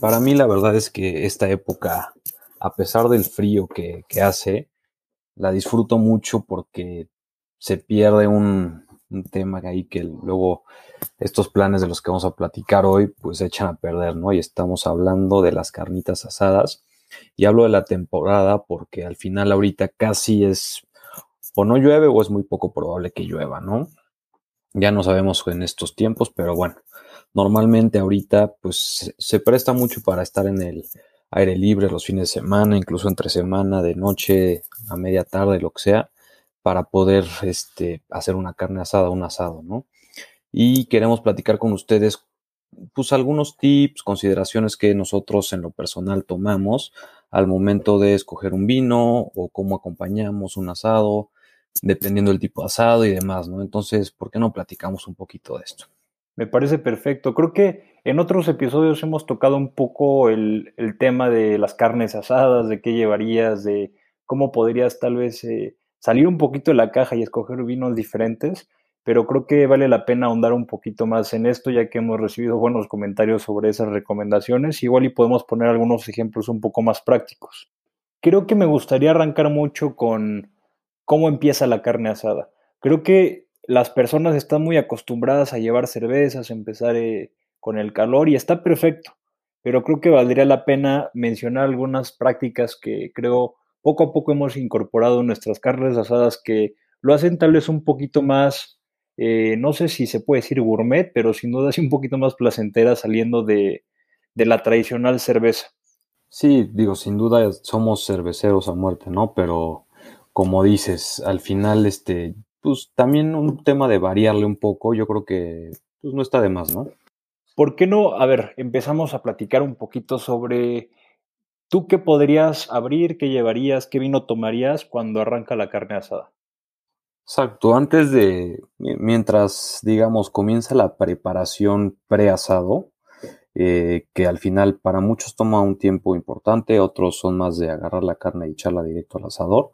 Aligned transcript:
para 0.00 0.20
mí, 0.20 0.34
la 0.34 0.46
verdad 0.46 0.74
es 0.74 0.90
que 0.90 1.26
esta 1.26 1.48
época, 1.48 2.12
a 2.60 2.74
pesar 2.74 3.08
del 3.08 3.24
frío 3.24 3.66
que, 3.66 4.04
hace, 4.22 4.70
la 5.36 5.52
disfruto 5.52 5.98
mucho 5.98 6.44
porque 6.44 7.08
se 7.58 7.78
pierde 7.78 8.26
un, 8.26 8.86
un, 9.10 9.24
tema 9.24 9.60
ahí 9.64 9.84
que 9.84 10.04
luego 10.04 10.64
estos 11.18 11.48
planes 11.48 11.80
de 11.80 11.88
los 11.88 12.00
que 12.00 12.10
vamos 12.10 12.24
a 12.24 12.34
platicar 12.34 12.86
hoy, 12.86 13.08
pues 13.08 13.38
se 13.38 13.46
echan 13.46 13.68
a 13.68 13.76
perder, 13.76 14.16
¿no? 14.16 14.32
Y 14.32 14.38
estamos 14.38 14.86
hablando 14.86 15.42
de 15.42 15.52
las 15.52 15.72
carnitas 15.72 16.24
asadas 16.24 16.84
y 17.36 17.46
hablo 17.46 17.64
de 17.64 17.68
la 17.70 17.84
temporada 17.84 18.64
porque 18.64 19.04
al 19.04 19.16
final 19.16 19.52
ahorita 19.52 19.88
casi 19.88 20.44
es 20.44 20.86
o 21.54 21.64
no 21.64 21.76
llueve 21.76 22.06
o 22.06 22.20
es 22.20 22.30
muy 22.30 22.42
poco 22.42 22.72
probable 22.72 23.12
que 23.12 23.24
llueva, 23.24 23.60
¿no? 23.60 23.88
Ya 24.72 24.90
no 24.90 25.02
sabemos 25.02 25.44
en 25.46 25.62
estos 25.62 25.94
tiempos, 25.94 26.30
pero 26.30 26.54
bueno, 26.56 26.76
normalmente 27.34 27.98
ahorita 27.98 28.54
pues 28.60 29.14
se 29.18 29.40
presta 29.40 29.72
mucho 29.72 30.00
para 30.02 30.22
estar 30.22 30.46
en 30.46 30.62
el 30.62 30.84
aire 31.30 31.56
libre 31.56 31.90
los 31.90 32.04
fines 32.06 32.22
de 32.22 32.40
semana, 32.40 32.76
incluso 32.76 33.08
entre 33.08 33.28
semana, 33.28 33.82
de 33.82 33.94
noche, 33.96 34.62
a 34.88 34.96
media 34.96 35.24
tarde, 35.24 35.60
lo 35.60 35.70
que 35.70 35.82
sea, 35.82 36.10
para 36.62 36.84
poder 36.84 37.24
este, 37.42 38.02
hacer 38.10 38.36
una 38.36 38.54
carne 38.54 38.80
asada, 38.80 39.10
un 39.10 39.24
asado, 39.24 39.62
¿no? 39.62 39.86
Y 40.52 40.86
queremos 40.86 41.20
platicar 41.20 41.58
con 41.58 41.72
ustedes 41.72 42.24
pues 42.94 43.12
algunos 43.12 43.56
tips, 43.56 44.02
consideraciones 44.02 44.76
que 44.76 44.94
nosotros 44.94 45.52
en 45.52 45.62
lo 45.62 45.70
personal 45.70 46.24
tomamos 46.24 46.92
al 47.30 47.46
momento 47.46 47.98
de 47.98 48.14
escoger 48.14 48.54
un 48.54 48.66
vino 48.66 49.32
o 49.34 49.48
cómo 49.48 49.76
acompañamos 49.76 50.56
un 50.56 50.68
asado, 50.68 51.30
dependiendo 51.82 52.30
del 52.30 52.40
tipo 52.40 52.62
de 52.62 52.66
asado 52.66 53.04
y 53.04 53.10
demás, 53.10 53.48
¿no? 53.48 53.60
Entonces, 53.62 54.10
¿por 54.12 54.30
qué 54.30 54.38
no 54.38 54.52
platicamos 54.52 55.08
un 55.08 55.14
poquito 55.16 55.58
de 55.58 55.64
esto? 55.64 55.86
Me 56.36 56.46
parece 56.46 56.78
perfecto. 56.78 57.34
Creo 57.34 57.52
que 57.52 57.84
en 58.04 58.18
otros 58.18 58.48
episodios 58.48 59.02
hemos 59.02 59.26
tocado 59.26 59.56
un 59.56 59.74
poco 59.74 60.28
el, 60.28 60.74
tema 60.98 61.30
de 61.30 61.58
las 61.58 61.74
carnes 61.74 62.14
asadas, 62.14 62.68
de 62.68 62.80
qué 62.80 62.92
llevarías, 62.92 63.64
de 63.64 63.92
cómo 64.26 64.52
podrías 64.52 64.98
tal 64.98 65.16
vez 65.16 65.44
eh, 65.44 65.76
salir 65.98 66.26
un 66.26 66.38
poquito 66.38 66.70
de 66.70 66.76
la 66.76 66.90
caja 66.90 67.16
y 67.16 67.22
escoger 67.22 67.62
vinos 67.64 67.94
diferentes 67.94 68.68
pero 69.04 69.26
creo 69.26 69.46
que 69.46 69.66
vale 69.66 69.86
la 69.86 70.06
pena 70.06 70.26
ahondar 70.26 70.54
un 70.54 70.66
poquito 70.66 71.06
más 71.06 71.34
en 71.34 71.44
esto, 71.44 71.70
ya 71.70 71.90
que 71.90 71.98
hemos 71.98 72.18
recibido 72.18 72.56
buenos 72.56 72.88
comentarios 72.88 73.42
sobre 73.42 73.68
esas 73.68 73.90
recomendaciones. 73.90 74.82
Igual 74.82 75.04
y 75.04 75.10
podemos 75.10 75.44
poner 75.44 75.68
algunos 75.68 76.08
ejemplos 76.08 76.48
un 76.48 76.62
poco 76.62 76.80
más 76.80 77.02
prácticos. 77.02 77.70
Creo 78.22 78.46
que 78.46 78.54
me 78.54 78.64
gustaría 78.64 79.10
arrancar 79.10 79.50
mucho 79.50 79.94
con 79.94 80.50
cómo 81.04 81.28
empieza 81.28 81.66
la 81.66 81.82
carne 81.82 82.08
asada. 82.08 82.48
Creo 82.80 83.02
que 83.02 83.43
las 83.66 83.90
personas 83.90 84.34
están 84.36 84.62
muy 84.62 84.76
acostumbradas 84.76 85.52
a 85.52 85.58
llevar 85.58 85.86
cervezas, 85.86 86.50
empezar 86.50 86.96
eh, 86.96 87.32
con 87.60 87.78
el 87.78 87.92
calor 87.92 88.28
y 88.28 88.34
está 88.34 88.62
perfecto, 88.62 89.12
pero 89.62 89.82
creo 89.82 90.00
que 90.00 90.10
valdría 90.10 90.44
la 90.44 90.64
pena 90.64 91.10
mencionar 91.14 91.64
algunas 91.64 92.12
prácticas 92.12 92.78
que 92.80 93.10
creo 93.14 93.56
poco 93.82 94.04
a 94.04 94.12
poco 94.12 94.32
hemos 94.32 94.56
incorporado 94.56 95.20
en 95.20 95.26
nuestras 95.26 95.60
carnes 95.60 95.96
asadas 95.96 96.40
que 96.42 96.74
lo 97.00 97.14
hacen 97.14 97.38
tal 97.38 97.52
vez 97.52 97.68
un 97.68 97.84
poquito 97.84 98.22
más 98.22 98.74
eh, 99.16 99.56
no 99.58 99.72
sé 99.72 99.88
si 99.88 100.06
se 100.06 100.20
puede 100.20 100.42
decir 100.42 100.60
gourmet, 100.60 101.10
pero 101.12 101.32
sin 101.34 101.52
duda 101.52 101.70
es 101.70 101.78
un 101.78 101.88
poquito 101.88 102.18
más 102.18 102.34
placentera 102.34 102.96
saliendo 102.96 103.42
de, 103.42 103.84
la 104.34 104.62
tradicional 104.62 105.20
cerveza. 105.20 105.68
Sí, 106.28 106.68
digo, 106.72 106.96
sin 106.96 107.16
duda 107.16 107.52
somos 107.52 108.04
cerveceros 108.04 108.68
a 108.68 108.74
muerte, 108.74 109.10
¿no? 109.10 109.34
Pero 109.34 109.86
como 110.32 110.64
dices, 110.64 111.22
al 111.24 111.38
final, 111.38 111.86
este, 111.86 112.34
pues 112.64 112.90
también 112.94 113.34
un 113.34 113.62
tema 113.62 113.88
de 113.88 113.98
variarle 113.98 114.46
un 114.46 114.56
poco, 114.56 114.94
yo 114.94 115.06
creo 115.06 115.26
que 115.26 115.70
pues, 116.00 116.14
no 116.14 116.22
está 116.22 116.40
de 116.40 116.48
más, 116.48 116.74
¿no? 116.74 116.88
¿Por 117.54 117.76
qué 117.76 117.86
no? 117.86 118.14
A 118.14 118.24
ver, 118.24 118.54
empezamos 118.56 119.12
a 119.12 119.22
platicar 119.22 119.60
un 119.60 119.74
poquito 119.74 120.18
sobre 120.18 120.88
tú 121.68 121.86
qué 121.86 121.98
podrías 121.98 122.72
abrir, 122.72 123.18
qué 123.18 123.28
llevarías, 123.28 123.86
qué 123.86 123.98
vino 123.98 124.24
tomarías 124.24 124.86
cuando 124.86 125.20
arranca 125.20 125.56
la 125.56 125.68
carne 125.68 125.96
asada. 125.96 126.32
Exacto, 127.26 127.74
antes 127.74 128.10
de, 128.10 128.62
mientras, 128.78 129.80
digamos, 129.82 130.30
comienza 130.30 130.74
la 130.74 130.96
preparación 130.96 131.98
preasado, 132.08 132.92
eh, 133.54 134.06
que 134.14 134.26
al 134.26 134.38
final 134.38 134.78
para 134.80 135.00
muchos 135.00 135.36
toma 135.36 135.60
un 135.60 135.76
tiempo 135.76 136.16
importante, 136.16 136.80
otros 136.80 137.18
son 137.18 137.36
más 137.36 137.58
de 137.58 137.70
agarrar 137.70 138.04
la 138.04 138.14
carne 138.14 138.48
y 138.48 138.52
echarla 138.52 138.82
directo 138.82 139.18
al 139.18 139.26
asador, 139.26 139.72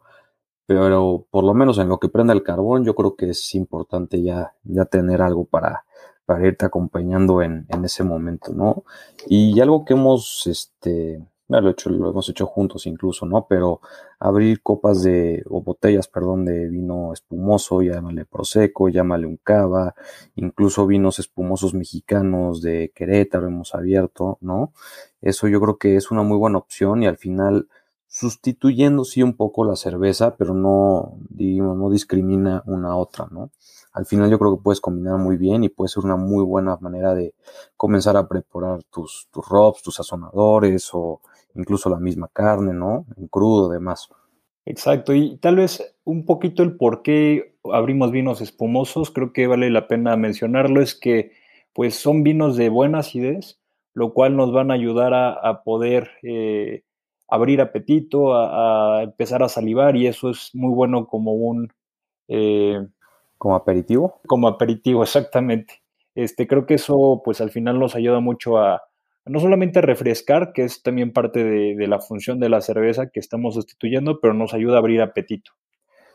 pero 0.75 1.25
por 1.29 1.43
lo 1.43 1.53
menos 1.53 1.77
en 1.79 1.89
lo 1.89 1.99
que 1.99 2.09
prende 2.09 2.33
el 2.33 2.43
carbón, 2.43 2.83
yo 2.83 2.95
creo 2.95 3.15
que 3.15 3.29
es 3.29 3.55
importante 3.55 4.21
ya, 4.21 4.53
ya 4.63 4.85
tener 4.85 5.21
algo 5.21 5.45
para, 5.45 5.85
para 6.25 6.47
irte 6.47 6.65
acompañando 6.65 7.41
en, 7.41 7.65
en 7.69 7.85
ese 7.85 8.03
momento, 8.03 8.53
¿no? 8.53 8.83
Y 9.27 9.59
algo 9.59 9.85
que 9.85 9.93
hemos, 9.93 10.47
este, 10.47 11.21
lo, 11.47 11.75
lo 11.89 12.09
hemos 12.11 12.29
hecho 12.29 12.45
juntos 12.45 12.85
incluso, 12.85 13.25
¿no? 13.25 13.47
Pero 13.49 13.81
abrir 14.19 14.61
copas 14.61 15.03
de, 15.03 15.43
o 15.49 15.61
botellas, 15.61 16.07
perdón, 16.07 16.45
de 16.45 16.69
vino 16.69 17.11
espumoso, 17.11 17.81
llámale 17.81 18.25
Prosecco, 18.25 18.89
llámale 18.89 19.27
un 19.27 19.37
cava, 19.37 19.93
incluso 20.35 20.87
vinos 20.87 21.19
espumosos 21.19 21.73
mexicanos 21.73 22.61
de 22.61 22.91
Querétaro 22.95 23.47
hemos 23.47 23.75
abierto, 23.75 24.37
¿no? 24.41 24.73
Eso 25.21 25.47
yo 25.47 25.59
creo 25.59 25.77
que 25.77 25.97
es 25.97 26.11
una 26.11 26.23
muy 26.23 26.37
buena 26.37 26.59
opción 26.59 27.03
y 27.03 27.07
al 27.07 27.17
final 27.17 27.67
sustituyendo 28.11 29.05
sí 29.05 29.23
un 29.23 29.33
poco 29.33 29.63
la 29.63 29.77
cerveza, 29.77 30.35
pero 30.35 30.53
no, 30.53 31.17
digamos, 31.29 31.77
no 31.77 31.89
discrimina 31.89 32.61
una 32.65 32.89
a 32.89 32.97
otra, 32.97 33.27
¿no? 33.31 33.51
Al 33.93 34.05
final 34.05 34.29
yo 34.29 34.37
creo 34.37 34.57
que 34.57 34.61
puedes 34.61 34.81
combinar 34.81 35.17
muy 35.17 35.37
bien 35.37 35.63
y 35.63 35.69
puede 35.69 35.87
ser 35.87 36.03
una 36.03 36.17
muy 36.17 36.43
buena 36.43 36.77
manera 36.81 37.15
de 37.15 37.33
comenzar 37.77 38.17
a 38.17 38.27
preparar 38.27 38.83
tus, 38.83 39.29
tus 39.31 39.45
tus 39.81 39.95
sazonadores 39.95 40.89
o 40.91 41.21
incluso 41.55 41.89
la 41.89 41.99
misma 41.99 42.27
carne, 42.27 42.73
¿no? 42.73 43.05
En 43.15 43.27
crudo, 43.29 43.69
demás. 43.69 44.09
Exacto, 44.65 45.13
y 45.13 45.37
tal 45.37 45.55
vez 45.55 45.95
un 46.03 46.25
poquito 46.25 46.63
el 46.63 46.75
por 46.75 47.03
qué 47.03 47.55
abrimos 47.71 48.11
vinos 48.11 48.41
espumosos, 48.41 49.09
creo 49.09 49.31
que 49.31 49.47
vale 49.47 49.69
la 49.69 49.87
pena 49.87 50.17
mencionarlo, 50.17 50.81
es 50.81 50.95
que 50.95 51.31
pues 51.71 51.95
son 51.95 52.23
vinos 52.23 52.57
de 52.57 52.67
buena 52.67 52.99
acidez, 52.99 53.57
lo 53.93 54.13
cual 54.13 54.35
nos 54.35 54.51
van 54.51 54.69
a 54.69 54.73
ayudar 54.73 55.13
a, 55.13 55.63
poder 55.63 56.11
eh, 56.23 56.83
abrir 57.31 57.61
apetito, 57.61 58.35
a, 58.35 59.01
empezar 59.03 59.41
a 59.41 59.49
salivar 59.49 59.95
y 59.95 60.05
eso 60.05 60.29
es 60.29 60.51
muy 60.53 60.73
bueno 60.73 61.07
como 61.07 61.33
un... 61.33 61.73
Eh, 62.27 62.85
como 63.37 63.55
aperitivo. 63.55 64.19
Como 64.27 64.47
aperitivo, 64.47 65.01
exactamente. 65.01 65.81
Este, 66.13 66.45
creo 66.45 66.65
que 66.65 66.75
eso 66.75 67.21
pues 67.23 67.41
al 67.41 67.49
final 67.49 67.79
nos 67.79 67.95
ayuda 67.95 68.19
mucho 68.19 68.57
a, 68.57 68.83
no 69.25 69.39
solamente 69.39 69.81
refrescar, 69.81 70.51
que 70.53 70.63
es 70.63 70.83
también 70.83 71.13
parte 71.13 71.43
de, 71.43 71.87
la 71.87 71.99
función 71.99 72.39
de 72.39 72.49
la 72.49 72.61
cerveza 72.61 73.09
que 73.09 73.19
estamos 73.19 73.55
sustituyendo, 73.55 74.19
pero 74.19 74.33
nos 74.33 74.53
ayuda 74.53 74.75
a 74.75 74.79
abrir 74.79 75.01
apetito. 75.01 75.51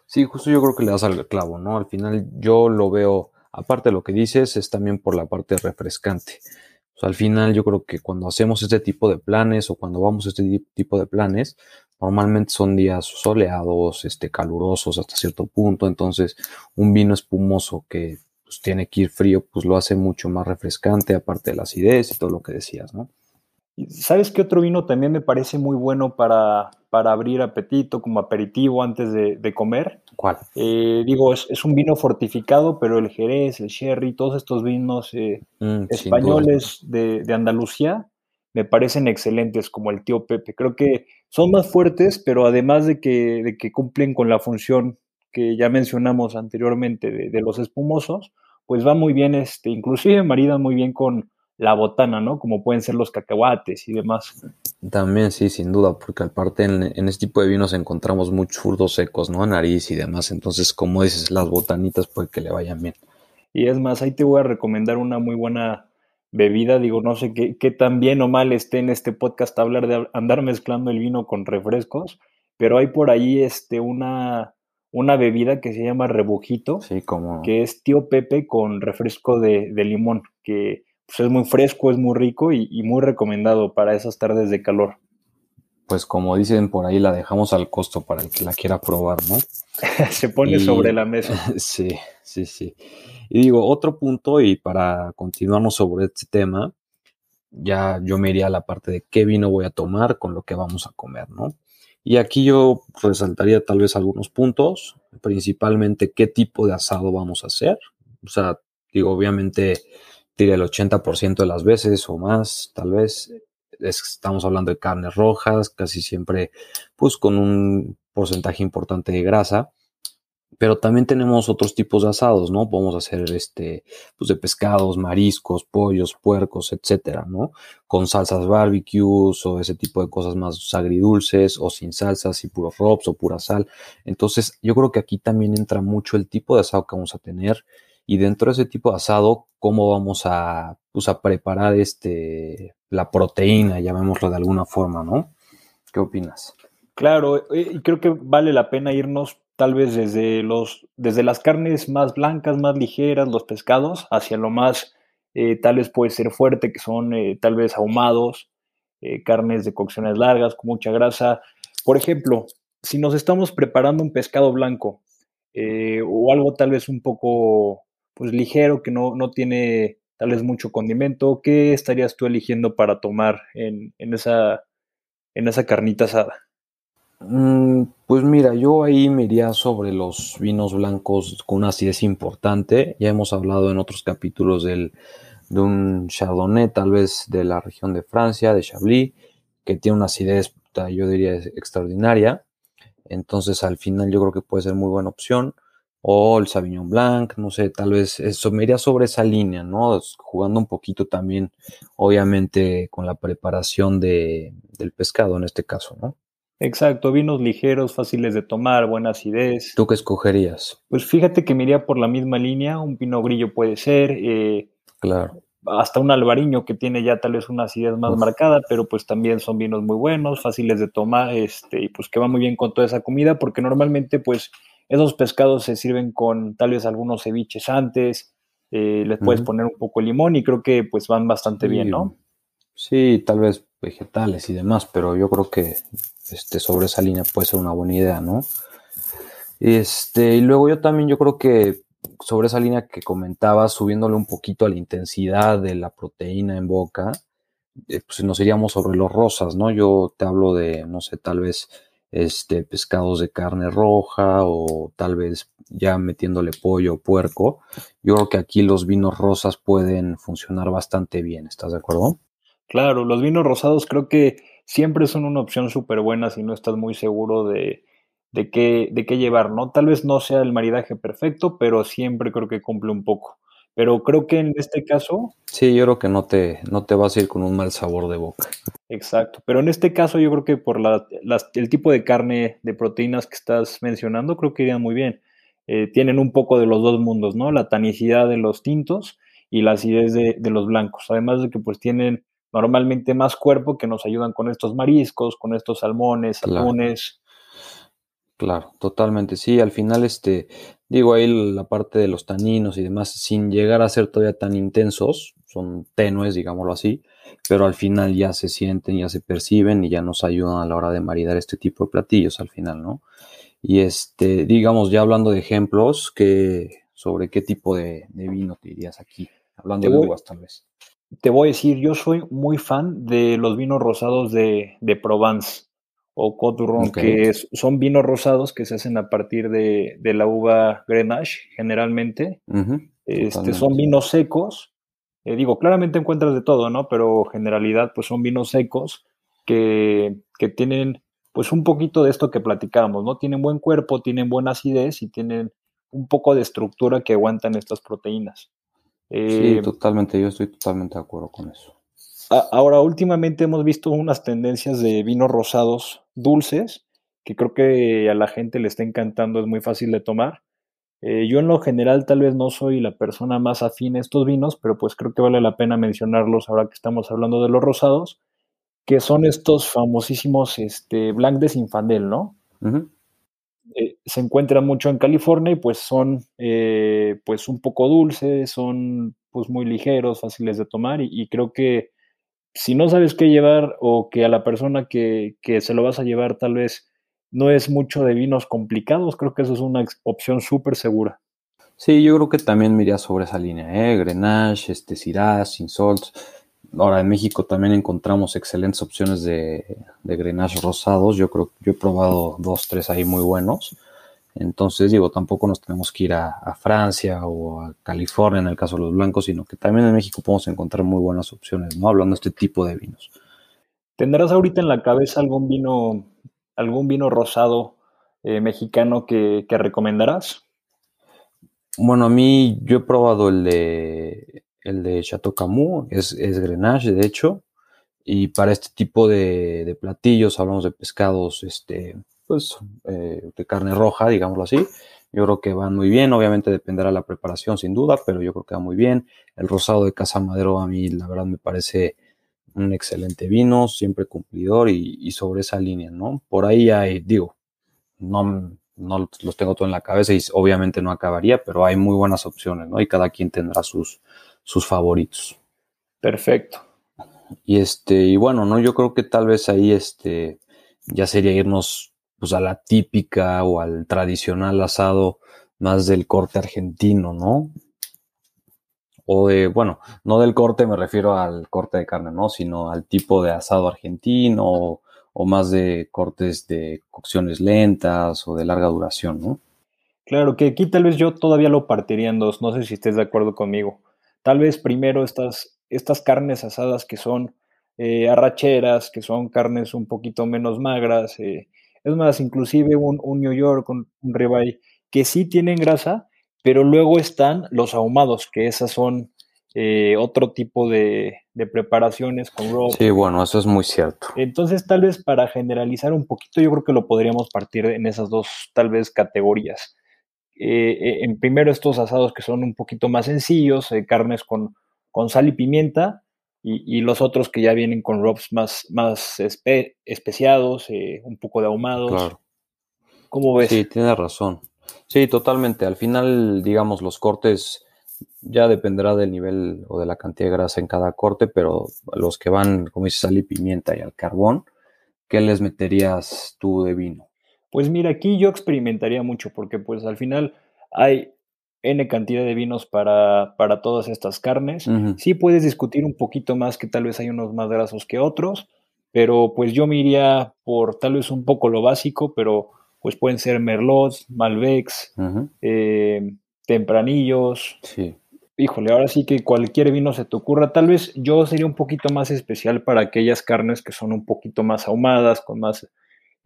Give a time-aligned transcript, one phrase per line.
[0.05, 1.79] Sí, justo yo creo que le das al clavo, ¿no?
[1.79, 5.57] Al final yo lo veo, aparte de lo que dices, es también por la parte
[5.57, 6.41] refrescante.
[7.03, 10.29] Al final yo creo que cuando hacemos este tipo de planes o cuando vamos a
[10.31, 11.57] este tipo de planes,
[12.01, 16.37] normalmente son días soleados, este, calurosos hasta cierto punto, entonces
[16.75, 21.15] un vino espumoso que pues tiene que ir frío, pues lo hace mucho más refrescante,
[21.15, 23.11] aparte de la acidez y todo lo que decías, ¿no?
[23.89, 28.83] ¿Sabes qué otro vino también me parece muy bueno para, para abrir apetito, como aperitivo
[28.83, 30.01] antes de, comer?
[30.17, 30.39] ¿Cuál?
[30.55, 35.43] Eh, digo, es, un vino fortificado, pero el Jerez, el Sherry, todos estos vinos eh,
[35.61, 38.07] mm, españoles de, Andalucía
[38.55, 40.55] me parecen excelentes, como el tío Pepe.
[40.55, 44.97] Creo que son más fuertes, pero además de que, de que cumplen con la función
[45.33, 48.33] que ya mencionamos anteriormente de, los espumosos,
[48.65, 52.39] pues va muy bien, este, inclusive maridan muy bien con la botana, ¿no?
[52.39, 54.45] Como pueden ser los cacahuates y demás.
[54.91, 58.95] También, sí, sin duda, porque aparte en, en este tipo de vinos encontramos muchos frutos
[58.95, 59.45] secos, ¿no?
[59.47, 60.31] Nariz y demás.
[60.31, 62.95] Entonces, como dices, las botanitas puede que le vayan bien.
[63.53, 65.87] Y es más, ahí te voy a recomendar una muy buena
[66.31, 66.79] bebida.
[66.79, 70.09] Digo, no sé qué, qué tan bien o mal esté en este podcast hablar de
[70.13, 72.21] andar mezclando el vino con refrescos,
[72.59, 74.55] pero hay por ahí este, una,
[74.93, 77.41] una bebida que se llama rebujito, Sí, como.
[77.41, 81.99] que es tío Pepe con refresco de, de limón, que pues, es muy fresco, es
[81.99, 84.97] muy rico y, y muy recomendado para esas tardes de calor.
[85.87, 89.19] Pues como dicen por ahí, la dejamos al costo para el que la quiera probar,
[89.29, 89.37] ¿no?
[90.11, 91.35] se pone Y- sobre la mesa.
[91.59, 91.89] Sí,
[92.23, 92.75] sí, sí.
[93.29, 96.73] Y digo, otro punto, y para continuarnos sobre este tema,
[97.51, 100.43] ya yo me iría a la parte de qué vino voy a tomar con lo
[100.43, 101.55] que vamos a comer, ¿no?
[102.03, 107.49] Y aquí yo resaltaría tal vez algunos puntos, principalmente qué tipo de asado vamos a
[107.49, 107.79] hacer.
[108.25, 108.59] O sea,
[108.93, 109.81] digo, obviamente,
[110.37, 113.31] diría el 80% de las veces o más, tal vez,
[113.79, 116.51] es- estamos hablando de carnes rojas, casi siempre,
[116.97, 119.71] pues con un porcentaje importante de grasa.
[120.59, 122.71] Pero también tenemos otros tipos de asados, ¿no?
[122.71, 123.85] Podemos hacer este,
[124.17, 127.51] pues de pescados, mariscos, pollos, puercos, etcétera, ¿no?
[127.87, 132.79] Con salsas barbecues o ese tipo de cosas más agridulces o sin salsas y puros
[132.79, 133.67] rubs o pura sal.
[134.05, 137.19] Entonces, yo creo que aquí también entra mucho el tipo de asado que vamos a
[137.19, 137.65] tener
[138.07, 143.11] y dentro de ese tipo de asado, cómo vamos a, pues, a preparar este, la
[143.11, 145.31] proteína, llamémoslo de alguna forma, ¿no?
[145.93, 146.55] ¿Qué opinas?
[146.95, 151.41] Claro, eh, y creo que vale la pena irnos tal vez desde los, desde las
[151.41, 154.95] carnes más blancas, más ligeras, los pescados, hacia lo más
[155.35, 158.51] eh, tal vez puede ser fuerte, que son eh, tal vez ahumados,
[159.25, 161.41] carnes de cocciones largas, con mucha grasa.
[161.85, 162.47] Por ejemplo,
[162.83, 165.03] si nos estamos preparando un pescado blanco
[165.55, 167.86] o algo tal vez un poco
[168.17, 173.01] pues ligero, que no, no tiene tal vez mucho condimento, ¿qué estarías tú eligiendo para
[173.01, 174.65] tomar en, en esa,
[175.35, 176.35] en esa carnita asada?
[177.21, 182.97] Mm, Pues mira, yo ahí me iría sobre los vinos blancos con una acidez importante.
[183.01, 184.93] Ya hemos hablado en otros capítulos del,
[185.51, 189.13] de un Chardonnay, tal vez de la región de Francia, de Chablis,
[189.65, 190.55] que tiene una acidez,
[190.93, 192.45] yo diría, extraordinaria.
[193.07, 195.55] Entonces al final yo creo que puede ser muy buena opción.
[196.03, 200.01] O el Sauvignon Blanc, no sé, tal vez eso me iría sobre esa línea, ¿no?
[200.19, 201.51] Jugando un poquito también,
[201.97, 206.17] obviamente, con la preparación de, del pescado en este caso, ¿no?
[206.59, 209.75] Exacto, vinos ligeros, fáciles de tomar, buena acidez.
[209.77, 210.83] ¿Tú qué escogerías?
[210.89, 214.71] Pues fíjate que me iría por la misma línea, un pino grillo puede ser, eh,
[215.01, 215.43] Claro.
[215.67, 218.19] hasta un albariño que tiene ya tal vez una acidez más Uf.
[218.21, 222.21] marcada, pero pues también son vinos muy buenos, fáciles de tomar, este, y pues que
[222.21, 224.51] va muy bien con toda esa comida, porque normalmente pues
[224.89, 228.35] esos pescados se sirven con tal vez algunos ceviches antes,
[228.71, 231.91] eh, les puedes poner un poco de limón y creo que pues van bastante bien,
[231.91, 232.17] ¿no?
[232.75, 235.77] Sí, tal vez vegetales y demás, pero yo creo que
[236.31, 238.43] este, sobre esa línea puede ser una buena idea, ¿no?
[239.61, 241.83] Este, y luego yo también, yo creo que
[242.21, 246.67] sobre esa línea que comentaba, subiéndole un poquito a la intensidad de la proteína en
[246.67, 247.13] boca,
[247.89, 249.71] eh, pues nos iríamos sobre los rosas, ¿no?
[249.71, 251.69] Yo te hablo de, no sé, tal vez
[252.11, 257.61] este, pescados de carne roja o tal vez ya metiéndole pollo o puerco.
[258.03, 262.19] Yo creo que aquí los vinos rosas pueden funcionar bastante bien, ¿estás de acuerdo?
[262.69, 266.77] Claro, los vinos rosados creo que siempre son una opción súper buena si no estás
[266.77, 267.85] muy seguro de,
[268.33, 269.71] de qué, de qué llevar, ¿no?
[269.71, 273.39] Tal vez no sea el maridaje perfecto, pero siempre creo que cumple un poco.
[273.77, 277.17] Pero creo que en este caso, Sí, yo creo que no te, no te vas
[277.17, 278.49] a ir con un mal sabor de boca.
[278.89, 282.59] exacto, pero en este caso yo creo que por la, las- el tipo de carne,
[282.63, 285.21] de proteínas que estás mencionando, creo que irían muy bien.
[285.69, 287.53] Eh, tienen un poco de los dos mundos, ¿no?
[287.53, 289.19] La tanicidad de los tintos
[289.51, 291.05] y la acidez de, de los blancos.
[291.11, 295.55] Además de que pues tienen normalmente más cuerpo que nos ayudan con estos mariscos, con
[295.55, 296.67] estos salmones, Claro.
[298.37, 299.37] Claro, totalmente.
[299.37, 300.49] Sí, al final, este,
[300.89, 304.55] digo ahí la parte de los taninos y demás, sin llegar a ser todavía tan
[304.55, 307.03] intensos, son tenues, digámoslo así,
[307.49, 310.77] pero al final ya se sienten, ya se perciben y ya nos ayudan a la
[310.77, 313.01] hora de maridar este tipo de platillos al final, ¿no?
[313.63, 318.69] Y este, digamos, ya hablando de ejemplos, que, sobre qué tipo de, de vino te
[318.69, 320.67] dirías aquí, hablando de uvas tal vez.
[321.23, 325.66] Te voy a decir, yo soy muy fan de los vinos rosados de, de Provence
[326.19, 326.95] o Côte du Rhône, Ok.
[326.99, 331.41] que es- son vinos rosados que se hacen a partir de, de la uva Grenache,
[331.55, 332.41] generalmente.
[333.05, 334.73] Este, son vinos secos.
[335.27, 336.89] Eh, digo, claramente encuentras de todo, ¿no?
[336.89, 339.05] Pero generalidad, pues son vinos secos
[339.45, 343.19] que, que tienen, pues un poquito de esto que platicábamos, ¿no?
[343.19, 345.53] Tienen buen cuerpo, tienen buena acidez y tienen
[345.91, 348.51] un poco de estructura que aguantan estas proteínas.
[349.11, 351.75] sí, totalmente, yo estoy totalmente de acuerdo con eso.
[352.31, 356.85] Ahora, últimamente hemos visto unas tendencias de vinos rosados dulces,
[357.25, 360.43] que creo que a la gente le está encantando, es muy fácil de tomar.
[361.03, 364.27] Eh, yo en lo general tal vez no soy la persona más afín a estos
[364.27, 367.63] vinos, pero pues creo que vale la pena mencionarlos ahora que estamos hablando de los
[367.63, 368.21] rosados,
[368.87, 372.37] que son estos famosísimos este, Blanc de Sinfandel, ¿no?
[373.75, 379.15] Eh, se encuentran mucho en California y pues son eh, pues un poco dulces, son
[379.31, 381.91] pues muy ligeros, fáciles de tomar y creo que
[382.57, 386.05] si no sabes qué llevar o que a la persona que, se lo vas a
[386.05, 386.91] llevar tal vez
[387.31, 391.21] no es mucho de vinos complicados, creo que eso es una opción súper segura.
[391.77, 393.99] Sí, yo creo que también me iría sobre esa línea, ¿eh?
[393.99, 395.45] Grenache, este, Syrah.
[396.79, 401.17] Ahora en México también encontramos excelentes opciones de, de Grenache rosados.
[401.17, 403.77] Yo creo que yo he probado dos, tres ahí muy buenos.
[404.39, 408.77] Entonces, digo, tampoco nos tenemos que ir a, Francia o a California en el caso
[408.77, 411.89] de los blancos, sino que también en México podemos encontrar muy buenas opciones, ¿no?
[411.89, 413.11] Hablando de este tipo de vinos.
[413.97, 416.05] ¿Tendrás ahorita en la cabeza algún vino,
[416.55, 417.77] algún vino rosado
[418.23, 420.43] eh, mexicano que, recomendarás?
[421.79, 426.93] Bueno, a mí yo he probado el de el de Chateau Camus, es, es Grenache,
[426.93, 427.43] de hecho,
[428.05, 433.75] y para este tipo de, de platillos hablamos de pescados, este, pues, eh, de carne
[433.75, 434.67] roja, digámoslo así.
[435.13, 438.33] Yo creo que van muy bien, obviamente dependerá de la preparación sin duda, pero yo
[438.33, 439.07] creo que va muy bien.
[439.37, 441.97] El rosado de Casa Madero a mí la verdad me parece
[442.55, 446.23] un excelente vino, siempre cumplidor y, sobre esa línea, ¿no?
[446.29, 447.37] Por ahí hay, digo,
[447.99, 451.95] no, no los tengo todo en la cabeza y obviamente no acabaría, pero hay muy
[451.95, 452.81] buenas opciones, ¿no?
[452.81, 454.01] Y cada quien tendrá sus,
[454.43, 455.39] sus favoritos.
[456.01, 456.61] Perfecto.
[457.45, 458.59] Y este, y bueno, ¿no?
[458.59, 460.39] Yo creo que tal vez ahí este,
[460.87, 465.19] ya sería irnos pues a la típica o al tradicional asado
[465.59, 467.51] más del corte argentino, ¿no?
[469.07, 472.29] O de, bueno, no del corte me refiero al corte de carne, ¿no?
[472.29, 474.81] Sino al tipo de asado argentino o,
[475.25, 479.41] más de cortes de cocciones lentas o de larga duración, ¿no?
[480.05, 482.97] Claro, que aquí tal vez yo todavía lo partiría en dos, no sé si estés
[482.97, 483.81] de acuerdo conmigo.
[484.23, 487.35] Tal vez primero estas, estas carnes asadas que son
[487.79, 491.49] eh, arracheras, que son carnes un poquito menos magras, eh,
[491.87, 496.09] es más, inclusive un, New York, un, un ribeye, que sí tienen grasa,
[496.43, 499.13] pero luego están los ahumados, que esas son
[499.55, 501.19] eh, otro tipo de,
[501.53, 502.75] preparaciones con rock.
[502.77, 504.09] Sí, bueno, eso es muy cierto.
[504.17, 508.11] Entonces, tal vez para generalizar un poquito, yo creo que lo podríamos partir en esas
[508.11, 509.77] dos, tal vez, categorías.
[510.35, 514.57] Eh, eh, en primero, estos asados que son un poquito más sencillos, carnes con,
[514.91, 516.03] con sal y pimienta,
[516.49, 519.21] y, los otros que ya vienen con robs más, más
[519.85, 521.91] especiados, eh, un poco de ahumados.
[521.91, 522.21] Claro.
[523.09, 523.49] ¿Cómo ves?
[523.49, 524.41] Sí, tienes razón.
[524.87, 525.67] Sí, totalmente.
[525.67, 527.65] Al final, digamos, los cortes
[528.21, 532.17] ya dependerá del nivel o de la cantidad de grasa en cada corte, pero los
[532.17, 534.45] que van, como dices, sal y pimienta y al carbón,
[535.09, 537.09] ¿qué les meterías tú de vino?
[537.51, 540.35] Pues mira, aquí yo experimentaría mucho porque pues al final
[540.71, 541.13] hay
[541.63, 544.69] N cantidad de vinos para, para todas estas carnes.
[544.99, 548.49] Sí puedes discutir un poquito más que tal vez hay unos más grasos que otros,
[548.93, 553.19] pero pues yo me iría por tal vez un poco lo básico, pero pues pueden
[553.19, 554.95] ser merlots, malbecs,
[555.43, 556.13] eh,
[556.47, 557.59] tempranillos.
[557.63, 557.97] Sí.
[558.37, 560.53] Híjole, ahora sí que cualquier vino se te ocurra.
[560.53, 564.43] Tal vez yo sería un poquito más especial para aquellas carnes que son un poquito
[564.43, 565.67] más ahumadas, con más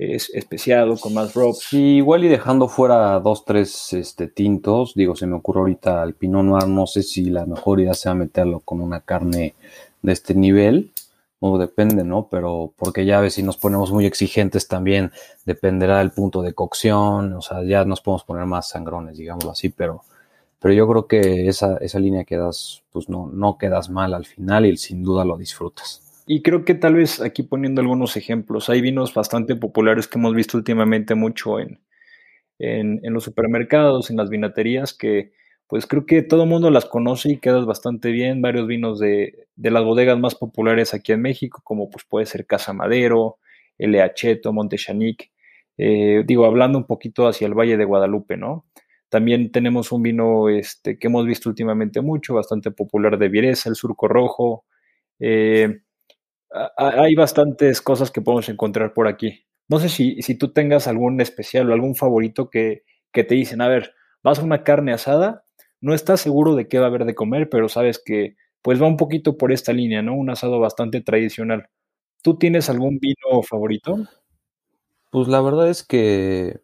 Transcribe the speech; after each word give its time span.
es 0.01 0.31
especiado, 0.31 0.97
con 0.97 1.13
más 1.13 1.35
ropes. 1.35 1.65
Sí, 1.69 1.97
igual 1.97 2.25
y 2.25 2.29
dejando 2.29 2.69
fuera 2.69 3.21
dos, 3.21 3.45
tres 3.45 3.93
este, 3.93 4.29
tintos, 4.29 4.95
digo, 4.95 5.15
se 5.15 5.27
me 5.27 5.37
ocurre 5.37 5.61
ahorita 5.61 6.03
el 6.03 6.15
Pinot 6.15 6.43
Noir, 6.43 6.69
no 6.69 6.87
sé 6.87 7.03
si 7.03 7.25
la 7.29 7.45
mejor 7.45 7.81
idea 7.81 7.93
sea 7.93 8.15
meterlo 8.15 8.61
con 8.61 8.81
una 8.81 9.01
carne 9.01 9.55
de 10.01 10.13
este 10.13 10.35
nivel, 10.35 10.93
o 11.39 11.59
depende, 11.59 12.03
¿no? 12.03 12.29
Pero 12.31 12.73
porque 12.77 13.05
ya 13.05 13.21
ves, 13.21 13.35
si 13.35 13.43
nos 13.43 13.59
ponemos 13.59 13.93
muy 13.93 14.07
exigentes 14.07 14.69
también, 14.69 15.13
dependerá 15.45 15.99
del 15.99 16.13
punto 16.13 16.41
de 16.41 16.55
cocción, 16.55 17.35
o 17.35 17.43
sea, 17.43 17.63
ya 17.63 17.85
nos 17.85 18.01
podemos 18.01 18.25
poner 18.25 18.47
más 18.47 18.69
sangrones, 18.71 19.19
digámoslo 19.19 19.51
así, 19.51 19.69
pero, 19.69 20.03
pero 20.61 20.73
yo 20.73 20.89
creo 20.89 21.07
que 21.07 21.49
esa, 21.49 21.77
esa 21.77 21.99
línea 21.99 22.25
que 22.25 22.39
das, 22.39 22.83
pues 22.91 23.11
no, 23.11 23.29
no 23.33 23.59
quedas 23.59 23.91
mal 23.91 24.15
al 24.15 24.25
final 24.25 24.65
y 24.65 24.77
sin 24.79 25.03
duda 25.03 25.25
lo 25.27 25.37
disfrutas. 25.37 26.10
Y 26.33 26.43
creo 26.43 26.65
que 26.65 26.77
tal 26.77 26.95
vez 26.95 27.21
aquí 27.21 27.43
poniendo 27.43 27.81
algunos 27.81 28.17
ejemplos, 28.17 28.71
hay 28.71 28.81
vinos 28.81 29.13
bastante 29.13 29.57
populares 29.57 30.07
que 30.07 30.17
hemos 30.17 30.33
visto 30.33 30.57
últimamente 30.57 31.17
mucho 31.17 31.59
en, 31.59 31.81
en, 32.61 33.13
los 33.13 33.25
supermercados, 33.25 34.11
en 34.11 34.17
las 34.17 34.31
vinaterías, 34.31 34.95
que 34.95 35.33
pues 35.67 35.87
creo 35.89 36.07
que 36.07 36.23
todo 36.23 36.45
el 36.45 36.49
mundo 36.49 36.71
las 36.71 36.85
conoce 36.85 37.33
y 37.33 37.39
quedas 37.39 37.67
bastante 37.67 38.13
bien. 38.13 38.43
Varios 38.43 38.69
vinos 38.69 39.01
de, 39.01 39.49
de, 39.57 39.71
las 39.73 39.83
bodegas 39.83 40.21
más 40.21 40.37
populares 40.37 40.95
aquí 40.95 41.11
en 41.11 41.21
México, 41.21 41.63
como 41.65 41.91
pues 41.91 42.05
puede 42.05 42.27
ser 42.27 42.47
Casa 42.47 42.73
Madero, 42.73 43.39
Acheto, 44.01 44.53
Montechanic. 44.53 45.33
Eh, 45.79 46.23
digo, 46.25 46.45
hablando 46.45 46.79
un 46.79 46.87
poquito 46.87 47.27
hacia 47.27 47.49
el 47.49 47.55
Valle 47.55 47.77
de 47.77 47.85
Guadalupe, 47.85 48.37
¿no? 48.37 48.67
También 49.09 49.51
tenemos 49.51 49.91
un 49.91 50.05
vino 50.05 50.49
este, 50.49 50.97
que 50.97 51.09
hemos 51.09 51.27
visto 51.27 51.49
últimamente 51.49 52.01
mucho, 52.01 52.35
bastante 52.35 52.71
popular 52.71 53.19
de 53.19 53.29
Viereza, 53.29 53.69
el 53.69 53.75
Surco 53.75 54.07
Rojo. 54.07 54.65
Eh, 55.19 55.81
hay 56.77 57.15
bastantes 57.15 57.81
cosas 57.81 58.11
que 58.11 58.21
podemos 58.21 58.49
encontrar 58.49 58.93
por 58.93 59.09
aquí. 59.09 59.45
No 59.69 59.79
sé 59.79 59.89
si, 59.89 60.21
si 60.23 60.35
tú 60.35 60.53
tengas 60.53 60.89
algún 60.89 61.21
especial 61.21 61.71
o 61.71 61.73
algún 61.73 61.95
favorito 61.95 62.51
que, 62.51 62.83
te 63.13 63.35
dicen, 63.35 63.61
a 63.61 63.69
ver, 63.69 63.95
vas 64.23 64.39
a 64.39 64.43
una 64.43 64.65
carne 64.65 64.93
asada, 64.93 65.45
no 65.81 65.95
estás 65.95 66.21
seguro 66.21 66.57
de 66.57 66.69
qué 66.69 66.79
va 66.79 66.87
a 66.87 66.89
haber 66.89 67.05
de 67.05 67.15
comer, 67.15 67.49
pero 67.49 67.69
sabes 67.69 68.03
que 68.05 68.37
pues 68.63 68.83
va 68.83 68.87
un 68.87 68.97
poquito 68.97 69.37
por 69.39 69.53
esta 69.53 69.73
línea, 69.73 70.03
¿no? 70.03 70.15
Un 70.15 70.29
asado 70.29 70.61
bastante 70.61 71.01
tradicional. 71.01 71.69
¿Tú 72.23 72.37
tienes 72.37 72.69
algún 72.69 72.99
vino 72.99 73.43
favorito? 73.43 73.97
Pues 75.11 75.29
la 75.29 75.41
verdad 75.41 75.71
es 75.71 75.83
que 75.83 76.61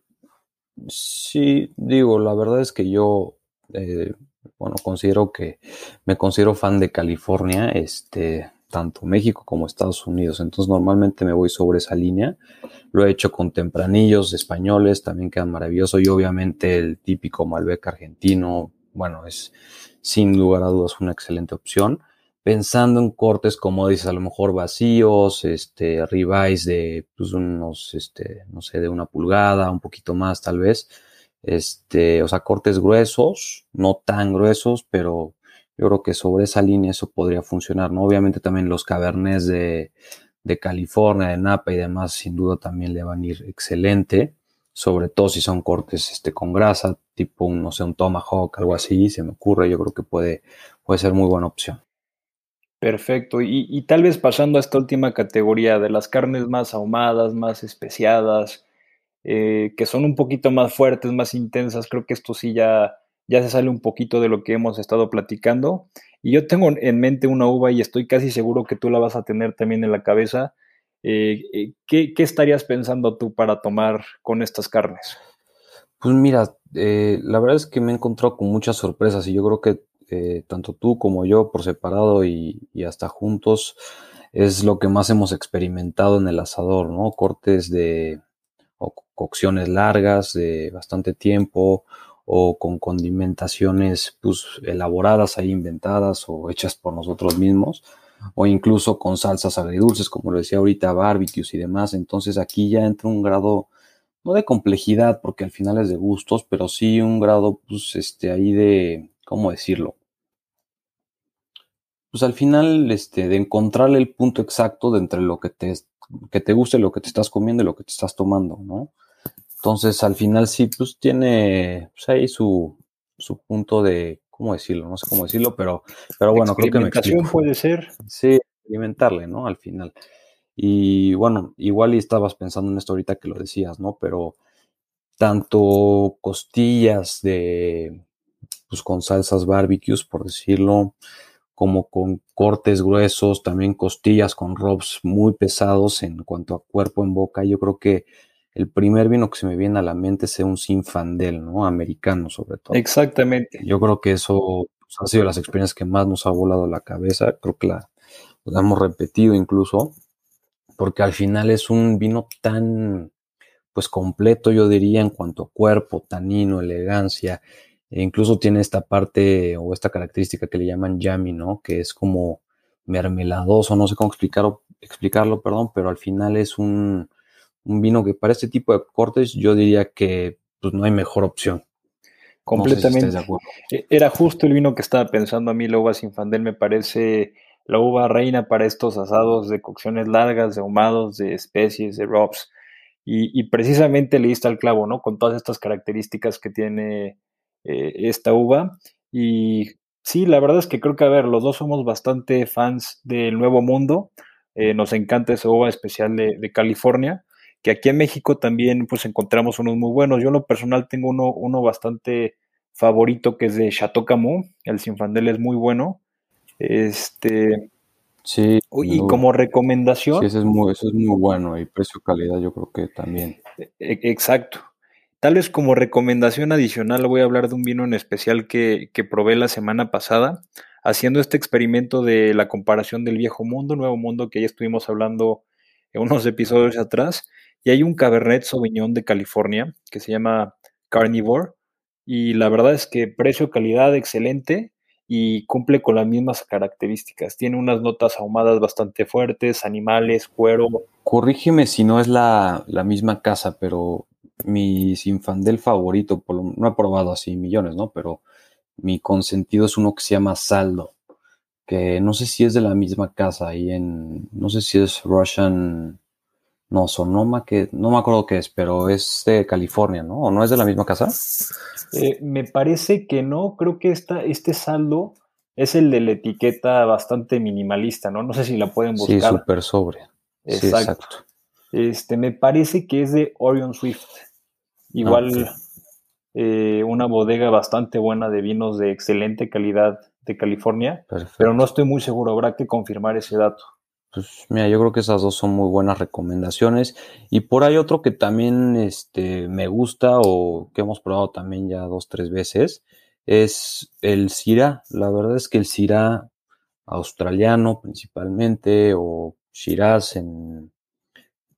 sí, 0.88 1.72
digo, 1.76 2.18
la 2.18 2.34
verdad 2.34 2.60
es 2.60 2.72
que 2.72 2.90
yo 2.90 3.38
eh, 3.72 4.12
bueno, 4.58 4.76
considero 4.82 5.32
que 5.32 5.58
me 6.04 6.16
considero 6.16 6.54
fan 6.54 6.80
de 6.80 6.92
California, 6.92 7.68
este, 7.70 8.50
tanto 8.70 9.06
México 9.06 9.42
como 9.44 9.66
Estados 9.66 10.06
Unidos. 10.06 10.40
Entonces 10.40 10.68
normalmente 10.68 11.24
me 11.24 11.32
voy 11.32 11.48
sobre 11.48 11.78
esa 11.78 11.94
línea. 11.94 12.36
Lo 12.92 13.06
he 13.06 13.10
hecho 13.10 13.30
con 13.32 13.52
tempranillos 13.52 14.32
españoles, 14.34 15.02
también 15.02 15.30
quedan 15.30 15.50
maravilloso. 15.50 15.98
Y 15.98 16.08
obviamente 16.08 16.76
el 16.76 16.98
típico 16.98 17.46
Malbec 17.46 17.86
argentino, 17.86 18.72
bueno, 18.92 19.26
es 19.26 19.52
sin 20.00 20.38
lugar 20.38 20.62
a 20.62 20.66
dudas 20.66 21.00
una 21.00 21.12
excelente 21.12 21.54
opción. 21.54 22.00
Pensando 22.42 23.00
en 23.00 23.10
cortes, 23.10 23.56
como 23.56 23.88
dices, 23.88 24.06
a 24.06 24.12
lo 24.12 24.20
mejor 24.20 24.52
vacíos, 24.52 25.44
este, 25.44 26.06
ribeyes 26.06 26.64
de 26.64 27.08
pues, 27.16 27.32
unos, 27.32 27.92
este, 27.94 28.44
no 28.52 28.62
sé, 28.62 28.80
de 28.80 28.88
una 28.88 29.06
pulgada, 29.06 29.70
un 29.70 29.80
poquito 29.80 30.14
más 30.14 30.40
tal 30.40 30.60
vez 30.60 30.88
este, 31.46 32.24
o 32.24 32.28
sea, 32.28 32.40
cortes 32.40 32.80
gruesos, 32.80 33.66
no 33.72 34.02
tan 34.04 34.34
gruesos, 34.34 34.84
pero 34.90 35.34
yo 35.78 35.86
creo 35.86 36.02
que 36.02 36.14
sobre 36.14 36.44
esa 36.44 36.62
línea 36.62 36.90
eso 36.90 37.10
podría 37.10 37.42
funcionar, 37.42 37.92
¿no? 37.92 38.02
Obviamente 38.02 38.40
también 38.40 38.68
los 38.68 38.84
cabernets 38.84 39.46
de, 39.46 39.92
de 40.44 40.58
California, 40.58 41.28
de 41.28 41.38
Napa 41.38 41.72
y 41.72 41.76
demás, 41.76 42.12
sin 42.12 42.36
duda 42.36 42.56
también 42.56 42.94
le 42.94 43.02
van 43.02 43.22
a 43.22 43.26
ir 43.26 43.44
excelente, 43.48 44.34
sobre 44.72 45.08
todo 45.08 45.28
si 45.28 45.40
son 45.40 45.62
cortes 45.62 46.12
este, 46.12 46.32
con 46.32 46.52
grasa, 46.52 46.98
tipo, 47.14 47.46
un, 47.46 47.62
no 47.62 47.72
sé, 47.72 47.82
un 47.82 47.94
tomahawk, 47.94 48.58
algo 48.58 48.74
así, 48.74 49.10
se 49.10 49.22
me 49.22 49.30
ocurre, 49.30 49.68
yo 49.68 49.78
creo 49.78 49.92
que 49.92 50.02
puede, 50.02 50.42
puede 50.84 50.98
ser 50.98 51.14
muy 51.14 51.28
buena 51.28 51.46
opción. 51.46 51.80
Perfecto. 52.78 53.40
Y, 53.40 53.66
y, 53.68 53.82
tal 53.82 54.02
vez 54.02 54.18
pasando 54.18 54.58
a 54.58 54.60
esta 54.60 54.76
última 54.78 55.14
categoría 55.14 55.78
de 55.78 55.88
las 55.88 56.08
carnes 56.08 56.46
más 56.46 56.74
ahumadas, 56.74 57.32
más 57.32 57.64
especiadas, 57.64 58.66
eh, 59.24 59.74
que 59.76 59.86
son 59.86 60.04
un 60.04 60.14
poquito 60.14 60.50
más 60.50 60.74
fuertes, 60.74 61.10
más 61.12 61.34
intensas. 61.34 61.88
Creo 61.88 62.06
que 62.06 62.14
esto 62.14 62.34
sí 62.34 62.52
ya, 62.52 62.98
ya 63.28 63.42
se 63.42 63.50
sale 63.50 63.68
un 63.68 63.80
poquito 63.80 64.20
de 64.20 64.28
lo 64.28 64.44
que 64.44 64.54
hemos 64.54 64.78
estado 64.78 65.10
platicando. 65.10 65.88
Y 66.22 66.32
yo 66.32 66.46
tengo 66.46 66.68
en 66.70 67.00
mente 67.00 67.26
una 67.26 67.46
uva 67.46 67.70
y 67.70 67.80
estoy 67.80 68.06
casi 68.06 68.30
seguro 68.30 68.64
que 68.64 68.76
tú 68.76 68.90
la 68.90 68.98
vas 68.98 69.16
a 69.16 69.22
tener 69.22 69.54
también 69.54 69.84
en 69.84 69.92
la 69.92 70.02
cabeza. 70.02 70.54
Eh, 71.02 71.42
eh, 71.52 71.72
¿qué, 71.86 72.12
estarías 72.18 72.64
pensando 72.64 73.16
tú 73.16 73.34
para 73.34 73.60
tomar 73.60 74.04
con 74.22 74.42
estas 74.42 74.68
carnes? 74.68 75.16
Pues 76.00 76.14
mira, 76.14 76.56
la 76.72 77.40
verdad 77.40 77.56
es 77.56 77.66
que 77.66 77.80
me 77.80 77.92
he 77.92 77.94
encontrado 77.94 78.36
con 78.36 78.48
muchas 78.48 78.76
sorpresas 78.76 79.26
y 79.26 79.34
yo 79.34 79.44
creo 79.44 79.60
que 79.60 80.44
tanto 80.46 80.72
tú 80.72 80.98
como 80.98 81.24
yo 81.24 81.50
por 81.50 81.64
separado 81.64 82.24
y, 82.24 82.68
y, 82.72 82.84
hasta 82.84 83.08
juntos 83.08 83.76
es 84.32 84.62
lo 84.62 84.78
que 84.78 84.88
más 84.88 85.10
hemos 85.10 85.32
experimentado 85.32 86.18
en 86.18 86.28
el 86.28 86.38
asador, 86.38 86.90
¿no? 86.90 87.10
Cortes 87.12 87.70
de, 87.70 88.20
o 88.78 88.94
cocciones 89.14 89.68
largas 89.68 90.32
de 90.32 90.70
bastante 90.70 91.14
tiempo 91.14 91.84
o 92.26 92.58
con 92.58 92.78
condimentaciones 92.78 94.18
pues, 94.20 94.44
elaboradas 94.64 95.38
ahí 95.38 95.50
inventadas 95.50 96.24
o 96.28 96.50
hechas 96.50 96.74
por 96.74 96.92
nosotros 96.92 97.38
mismos 97.38 97.84
o 98.34 98.46
incluso 98.46 98.98
con 98.98 99.16
salsas 99.16 99.58
agridulces 99.58 100.10
como 100.10 100.32
lo 100.32 100.38
decía 100.38 100.58
ahorita 100.58 100.92
barbecues 100.92 101.54
y 101.54 101.58
demás 101.58 101.94
entonces 101.94 102.36
aquí 102.36 102.68
ya 102.68 102.84
entra 102.84 103.08
un 103.08 103.22
grado 103.22 103.68
no 104.24 104.32
de 104.32 104.44
complejidad 104.44 105.20
porque 105.20 105.44
al 105.44 105.52
final 105.52 105.78
es 105.78 105.88
de 105.88 105.96
gustos 105.96 106.44
pero 106.44 106.68
sí 106.68 107.00
un 107.00 107.20
grado 107.20 107.60
pues 107.68 107.94
este 107.94 108.32
ahí 108.32 108.52
de 108.52 109.10
cómo 109.24 109.52
decirlo 109.52 109.94
pues 112.10 112.24
al 112.24 112.32
final 112.32 112.90
este 112.90 113.28
de 113.28 113.36
encontrarle 113.36 113.98
el 113.98 114.12
punto 114.12 114.42
exacto 114.42 114.90
de 114.90 114.98
entre 114.98 115.20
lo 115.20 115.38
que 115.38 115.50
te 115.50 115.72
que 116.30 116.40
te 116.40 116.52
guste 116.52 116.78
lo 116.78 116.90
que 116.90 117.00
te 117.00 117.08
estás 117.08 117.30
comiendo 117.30 117.62
y 117.62 117.66
lo 117.66 117.76
que 117.76 117.84
te 117.84 117.90
estás 117.90 118.14
tomando, 118.16 118.58
¿no? 118.62 118.92
Entonces, 119.56 120.02
al 120.02 120.14
final 120.14 120.46
sí, 120.46 120.68
pues 120.76 120.98
tiene 120.98 121.90
pues, 121.94 122.08
ahí 122.08 122.28
su, 122.28 122.78
su 123.18 123.38
punto 123.38 123.82
de, 123.82 124.22
¿cómo 124.30 124.52
decirlo? 124.52 124.88
No 124.88 124.96
sé 124.96 125.06
cómo 125.08 125.24
decirlo, 125.24 125.56
pero, 125.56 125.82
pero 126.18 126.32
bueno, 126.32 126.54
creo 126.54 126.70
que 126.70 126.78
me 126.78 126.88
explico. 126.88 127.30
puede 127.30 127.54
ser. 127.54 127.88
Sí, 128.06 128.38
experimentarle, 128.62 129.26
¿no? 129.26 129.46
Al 129.46 129.56
final. 129.56 129.92
Y 130.54 131.14
bueno, 131.14 131.54
igual 131.56 131.94
y 131.94 131.98
estabas 131.98 132.34
pensando 132.34 132.70
en 132.70 132.78
esto 132.78 132.92
ahorita 132.92 133.16
que 133.16 133.28
lo 133.28 133.34
decías, 133.34 133.78
¿no? 133.80 133.98
Pero 134.00 134.36
tanto 135.18 136.18
costillas 136.20 137.20
de, 137.22 138.04
pues 138.68 138.82
con 138.82 139.02
salsas 139.02 139.46
barbecues, 139.46 140.04
por 140.04 140.24
decirlo, 140.24 140.94
como 141.54 141.88
con 141.88 142.22
cortes 142.34 142.82
gruesos, 142.82 143.42
también 143.42 143.74
costillas 143.74 144.34
con 144.34 144.56
robs 144.56 145.00
muy 145.02 145.32
pesados 145.32 146.02
en 146.02 146.22
cuanto 146.22 146.54
a 146.54 146.62
cuerpo 146.62 147.02
en 147.02 147.14
boca. 147.14 147.44
Yo 147.44 147.58
creo 147.58 147.78
que 147.78 148.04
el 148.56 148.70
primer 148.70 149.10
vino 149.10 149.28
que 149.28 149.38
se 149.38 149.46
me 149.46 149.54
viene 149.54 149.78
a 149.78 149.82
la 149.82 149.92
mente 149.92 150.24
es 150.24 150.38
un 150.38 150.56
Sinfandel, 150.56 151.44
¿no? 151.44 151.66
Americano 151.66 152.30
sobre 152.30 152.56
todo. 152.56 152.74
Exactamente. 152.74 153.60
Yo 153.62 153.78
creo 153.78 154.00
que 154.00 154.12
eso 154.12 154.66
pues, 154.80 154.96
ha 154.98 155.06
sido 155.06 155.24
las 155.24 155.36
experiencias 155.36 155.74
que 155.74 155.84
más 155.84 156.06
nos 156.06 156.24
ha 156.24 156.30
volado 156.30 156.66
la 156.66 156.80
cabeza. 156.80 157.36
Creo 157.38 157.58
que 157.58 157.66
la, 157.66 157.90
hemos 158.46 158.78
repetido 158.78 159.34
incluso, 159.34 159.92
porque 160.78 161.02
al 161.02 161.12
final 161.12 161.50
es 161.50 161.68
un 161.68 161.98
vino 161.98 162.28
tan, 162.40 163.12
pues 163.74 163.90
completo, 163.90 164.50
yo 164.52 164.70
diría, 164.70 165.02
en 165.02 165.10
cuanto 165.10 165.42
a 165.42 165.50
cuerpo, 165.50 166.06
tanino, 166.08 166.62
elegancia, 166.62 167.42
e 167.90 168.00
incluso 168.00 168.38
tiene 168.38 168.62
esta 168.62 168.80
parte 168.80 169.58
o 169.58 169.74
esta 169.74 169.90
característica 169.90 170.46
que 170.46 170.56
le 170.56 170.64
llaman 170.64 170.98
yummy, 170.98 171.34
¿no? 171.34 171.60
Que 171.62 171.80
es 171.80 171.92
como 171.92 172.40
mermeladoso, 172.86 173.76
no 173.76 173.86
sé 173.86 173.96
cómo 173.96 174.08
explicarlo, 174.08 174.62
explicarlo 174.80 175.42
perdón, 175.42 175.72
pero 175.74 175.90
al 175.90 175.98
final 175.98 176.38
es 176.38 176.56
un, 176.56 177.10
vino 177.66 178.04
que 178.04 178.14
para 178.14 178.32
este 178.32 178.48
tipo 178.48 178.72
de 178.72 178.84
cortes 178.92 179.32
yo 179.32 179.54
diría 179.54 179.90
que 179.92 180.38
pues, 180.60 180.74
no 180.74 180.84
hay 180.84 180.90
mejor 180.90 181.24
opción. 181.24 181.64
Completamente. 182.44 183.18
E, 183.72 183.86
era 183.90 184.08
justo 184.08 184.46
el 184.46 184.52
vino 184.52 184.74
que 184.74 184.82
estaba 184.82 185.06
pensando 185.06 185.50
a 185.50 185.54
mí, 185.54 185.68
la 185.68 185.78
uva 185.78 185.94
sinfandel 185.94 186.42
me 186.42 186.52
parece 186.52 187.34
la 187.64 187.80
uva 187.80 188.06
reina 188.06 188.46
para 188.46 188.64
estos 188.64 188.96
asados 188.96 189.48
de 189.48 189.60
cocciones 189.60 190.06
largas, 190.06 190.54
de 190.54 190.60
ahumados, 190.60 191.16
de 191.16 191.34
especies, 191.34 191.96
de 191.96 192.06
robs. 192.06 192.48
Y, 193.04 193.38
y 193.38 193.50
precisamente 193.50 194.18
le 194.18 194.28
diste 194.28 194.46
al 194.46 194.58
clavo, 194.58 194.86
¿no? 194.86 195.00
Con 195.00 195.18
todas 195.18 195.36
estas 195.36 195.58
características 195.58 196.38
que 196.38 196.50
tiene 196.50 197.18
eh, 197.66 198.08
esta 198.08 198.32
uva. 198.32 198.78
Y 199.10 199.72
sí, 200.02 200.26
la 200.26 200.38
verdad 200.38 200.58
es 200.58 200.66
que 200.66 200.80
creo 200.80 200.94
que, 200.94 201.04
a 201.04 201.08
ver, 201.08 201.24
los 201.24 201.42
dos 201.42 201.56
somos 201.56 201.84
bastante 201.84 202.46
fans 202.46 203.00
del 203.02 203.38
Nuevo 203.38 203.60
Mundo. 203.60 204.12
Eh, 204.54 204.72
nos 204.72 204.92
encanta 204.92 205.32
esa 205.32 205.50
uva 205.50 205.68
especial 205.68 206.16
de, 206.16 206.52
California, 206.52 207.24
que 207.66 207.72
aquí 207.72 207.88
en 207.88 207.96
México 207.96 208.38
también 208.38 208.86
pues 208.86 209.06
encontramos 209.06 209.58
unos 209.58 209.76
muy 209.76 209.90
buenos. 209.90 210.22
Yo 210.22 210.28
en 210.28 210.34
lo 210.34 210.46
personal 210.46 210.86
tengo 210.86 211.08
uno, 211.08 211.32
uno 211.32 211.62
bastante 211.62 212.36
favorito 212.72 213.36
que 213.36 213.46
es 213.46 213.56
de 213.56 213.70
Chateau 213.70 214.04
Camus. 214.04 214.46
El 214.62 214.78
Sinfandel 214.78 215.26
es 215.26 215.40
muy 215.40 215.56
bueno. 215.56 216.00
Este, 216.60 217.72
Sí. 218.22 218.60
Y 218.84 218.98
como 219.08 219.32
recomendación. 219.32 220.20
Sí, 220.20 220.26
eso 220.26 220.38
es 220.38 220.44
muy, 220.44 220.70
eso 220.70 220.86
es 220.86 220.94
muy 220.94 221.18
bueno. 221.18 221.58
Y 221.58 221.64
precio-calidad, 221.64 222.38
yo 222.38 222.52
creo 222.52 222.70
que 222.72 222.86
también. 222.86 223.40
E, 223.58 223.98
exacto. 224.02 224.60
Tal 225.18 225.34
vez 225.34 225.50
como 225.50 225.74
recomendación 225.74 226.52
adicional 226.52 227.04
voy 227.08 227.22
a 227.22 227.24
hablar 227.24 227.48
de 227.48 227.56
un 227.56 227.62
vino 227.62 227.82
en 227.82 227.94
especial 227.94 228.46
que, 228.46 228.90
probé 229.10 229.34
la 229.34 229.48
semana 229.48 229.90
pasada, 229.90 230.42
haciendo 230.84 231.18
este 231.18 231.36
experimento 231.36 232.02
de 232.02 232.32
la 232.32 232.46
comparación 232.46 233.04
del 233.04 233.16
viejo 233.16 233.44
mundo, 233.44 233.74
nuevo 233.74 233.96
mundo, 233.96 234.30
que 234.30 234.40
ya 234.40 234.46
estuvimos 234.46 234.88
hablando 234.88 235.42
en 235.92 236.02
unos 236.02 236.24
episodios 236.26 236.78
atrás. 236.78 237.28
Y 237.66 237.70
hay 237.70 237.82
un 237.82 237.94
Cabernet 237.94 238.44
Sauvignon 238.44 238.94
de 238.94 239.02
California 239.02 239.74
que 239.90 239.98
se 239.98 240.12
llama 240.12 240.54
Carnivore. 240.88 241.50
Y 242.04 242.34
la 242.34 242.48
verdad 242.48 242.72
es 242.72 242.86
que 242.86 243.08
precio-calidad 243.08 243.96
excelente 243.96 244.70
y 245.08 245.44
cumple 245.46 245.82
con 245.82 245.96
las 245.96 246.06
mismas 246.06 246.44
características. 246.44 247.36
Tiene 247.36 247.56
unas 247.56 247.82
notas 247.82 248.20
ahumadas 248.20 248.60
bastante 248.60 249.04
fuertes, 249.04 249.64
animales, 249.64 250.28
cuero. 250.28 250.68
Corrígeme 251.02 251.66
si 251.66 251.82
no 251.82 251.98
es 251.98 252.06
la, 252.06 252.62
la 252.68 252.84
misma 252.84 253.20
casa, 253.20 253.58
pero 253.58 254.06
mi 254.44 254.94
Sinfandel 254.94 255.58
favorito, 255.58 256.22
no 256.28 256.68
he 256.68 256.74
probado 256.76 257.10
así 257.10 257.34
millones, 257.34 257.74
¿no? 257.74 257.90
Pero 257.90 258.20
mi 258.76 259.00
consentido 259.00 259.66
es 259.66 259.76
uno 259.76 259.92
que 259.92 260.04
se 260.04 260.14
llama 260.14 260.36
Saldo, 260.36 260.92
que 261.66 262.00
no 262.00 262.14
sé 262.14 262.26
si 262.26 262.44
es 262.44 262.54
de 262.54 262.60
la 262.60 262.76
misma 262.76 263.12
casa 263.12 263.48
ahí 263.48 263.72
en, 263.72 264.28
no 264.30 264.50
sé 264.50 264.60
si 264.60 264.78
es 264.78 265.02
Russian, 265.02 265.98
no, 266.68 266.88
Sonoma, 266.88 267.44
que 267.44 267.68
no 267.72 267.90
me 267.90 267.98
acuerdo 267.98 268.26
qué 268.26 268.38
es, 268.38 268.48
pero 268.48 268.88
es 268.88 269.22
de 269.24 269.46
California, 269.46 270.02
¿no? 270.02 270.22
¿O 270.22 270.30
no 270.30 270.42
es 270.42 270.50
de 270.50 270.56
la 270.56 270.64
misma 270.64 270.84
casa? 270.84 271.08
Eh, 271.92 272.18
me 272.22 272.44
parece 272.44 273.06
que 273.06 273.22
no, 273.22 273.56
creo 273.56 273.78
que 273.78 273.92
esta, 273.92 274.22
este 274.22 274.52
saldo 274.52 275.14
es 275.54 275.74
el 275.74 275.90
de 275.90 276.00
la 276.00 276.12
etiqueta 276.12 276.84
bastante 276.84 277.38
minimalista, 277.38 278.10
¿no? 278.10 278.22
No 278.22 278.34
sé 278.34 278.44
si 278.44 278.56
la 278.56 278.72
pueden 278.72 278.96
buscar. 278.96 279.32
Sí, 279.32 279.38
súper 279.38 279.62
sobre. 279.62 279.98
exacto. 280.44 281.06
Este, 281.72 282.16
me 282.16 282.32
parece 282.32 282.86
que 282.86 283.02
es 283.02 283.12
de 283.12 283.32
Orion 283.38 283.72
Swift. 283.72 284.06
Igual 284.92 285.50
eh, 286.34 286.82
una 286.84 287.06
bodega 287.06 287.50
bastante 287.50 287.98
buena 287.98 288.28
de 288.28 288.40
vinos 288.40 288.78
de 288.78 288.90
excelente 288.90 289.48
calidad 289.48 290.00
de 290.22 290.36
California, 290.36 291.06
pero 291.38 291.54
no 291.54 291.64
estoy 291.64 291.84
muy 291.84 292.00
seguro, 292.00 292.32
habrá 292.32 292.56
que 292.56 292.66
confirmar 292.66 293.16
ese 293.16 293.36
dato. 293.36 293.62
Pues 294.16 294.46
mira, 294.48 294.66
yo 294.66 294.78
creo 294.80 294.92
que 294.92 295.00
esas 295.00 295.20
dos 295.20 295.34
son 295.34 295.50
muy 295.50 295.68
buenas 295.68 295.98
recomendaciones. 295.98 296.96
Y 297.28 297.40
por 297.40 297.64
ahí 297.64 297.76
otro 297.76 298.00
que 298.00 298.12
también 298.12 298.74
este, 298.76 299.46
me 299.46 299.66
gusta 299.66 300.18
o 300.22 300.70
que 300.74 300.80
hemos 300.80 301.00
probado 301.00 301.32
también 301.32 301.68
ya 301.68 301.82
dos, 301.82 302.08
tres 302.08 302.30
veces, 302.30 302.82
es 303.26 303.92
el 304.00 304.30
Syrah. 304.30 304.84
La 304.88 305.10
verdad 305.10 305.36
es 305.36 305.50
que 305.50 305.58
el 305.58 305.66
Syrah 305.66 306.30
australiano 306.86 307.82
principalmente 307.82 308.94
o 308.96 309.36
Shiraz 309.52 310.16
en, 310.16 310.72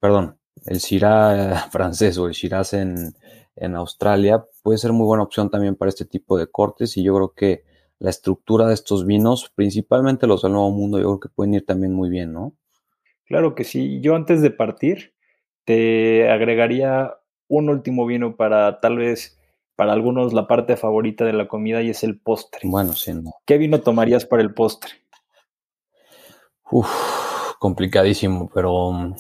perdón, 0.01 0.41
el 0.67 0.79
Shiraz 0.79 1.69
francés 1.71 2.19
o 2.19 2.27
el 2.27 2.33
Shiraz 2.33 2.73
en, 2.73 3.15
en 3.55 3.77
Australia 3.77 4.45
puede 4.65 4.79
ser 4.79 4.93
muy 4.93 5.07
buena 5.07 5.23
opción 5.23 5.49
también 5.49 5.77
para 5.77 5.91
este 5.91 6.07
tipo 6.07 6.37
de 6.37 6.49
cortes 6.49 6.97
y 6.97 7.05
yo 7.05 7.15
creo 7.15 7.35
que 7.35 7.68
la 7.99 8.11
estructura 8.11 8.67
de 8.67 8.75
estos 8.75 9.07
vinos, 9.07 9.51
principalmente 9.55 10.27
los 10.27 10.43
del 10.43 10.53
Nuevo 10.53 10.71
Mundo, 10.71 10.99
yo 10.99 11.05
creo 11.05 11.21
que 11.21 11.29
pueden 11.29 11.55
ir 11.55 11.67
también 11.67 11.93
muy 11.93 12.11
bien, 12.11 12.33
¿no? 12.33 12.55
Claro 13.25 13.55
que 13.55 13.65
sí. 13.65 14.01
Yo 14.01 14.15
antes 14.15 14.41
de 14.41 14.51
partir 14.51 15.15
te 15.65 16.31
agregaría 16.31 17.15
un 17.49 17.69
último 17.69 18.07
vino 18.07 18.37
para 18.37 18.81
tal 18.81 18.97
vez 18.97 19.39
para 19.77 19.93
algunos 19.93 20.33
la 20.33 20.49
parte 20.49 20.77
favorita 20.77 21.25
de 21.25 21.33
la 21.33 21.47
comida 21.47 21.83
y 21.83 21.91
es 21.91 22.03
el 22.03 22.19
postre. 22.19 22.63
Bueno, 22.65 22.95
sí, 22.95 23.13
no. 23.15 23.35
¿Qué 23.47 23.59
vino 23.59 23.81
tomarías 23.81 24.25
para 24.25 24.43
el 24.43 24.53
postre? 24.53 24.91
Uf, 26.71 27.55
complicadísimo, 27.59 28.51
pero 28.53 29.15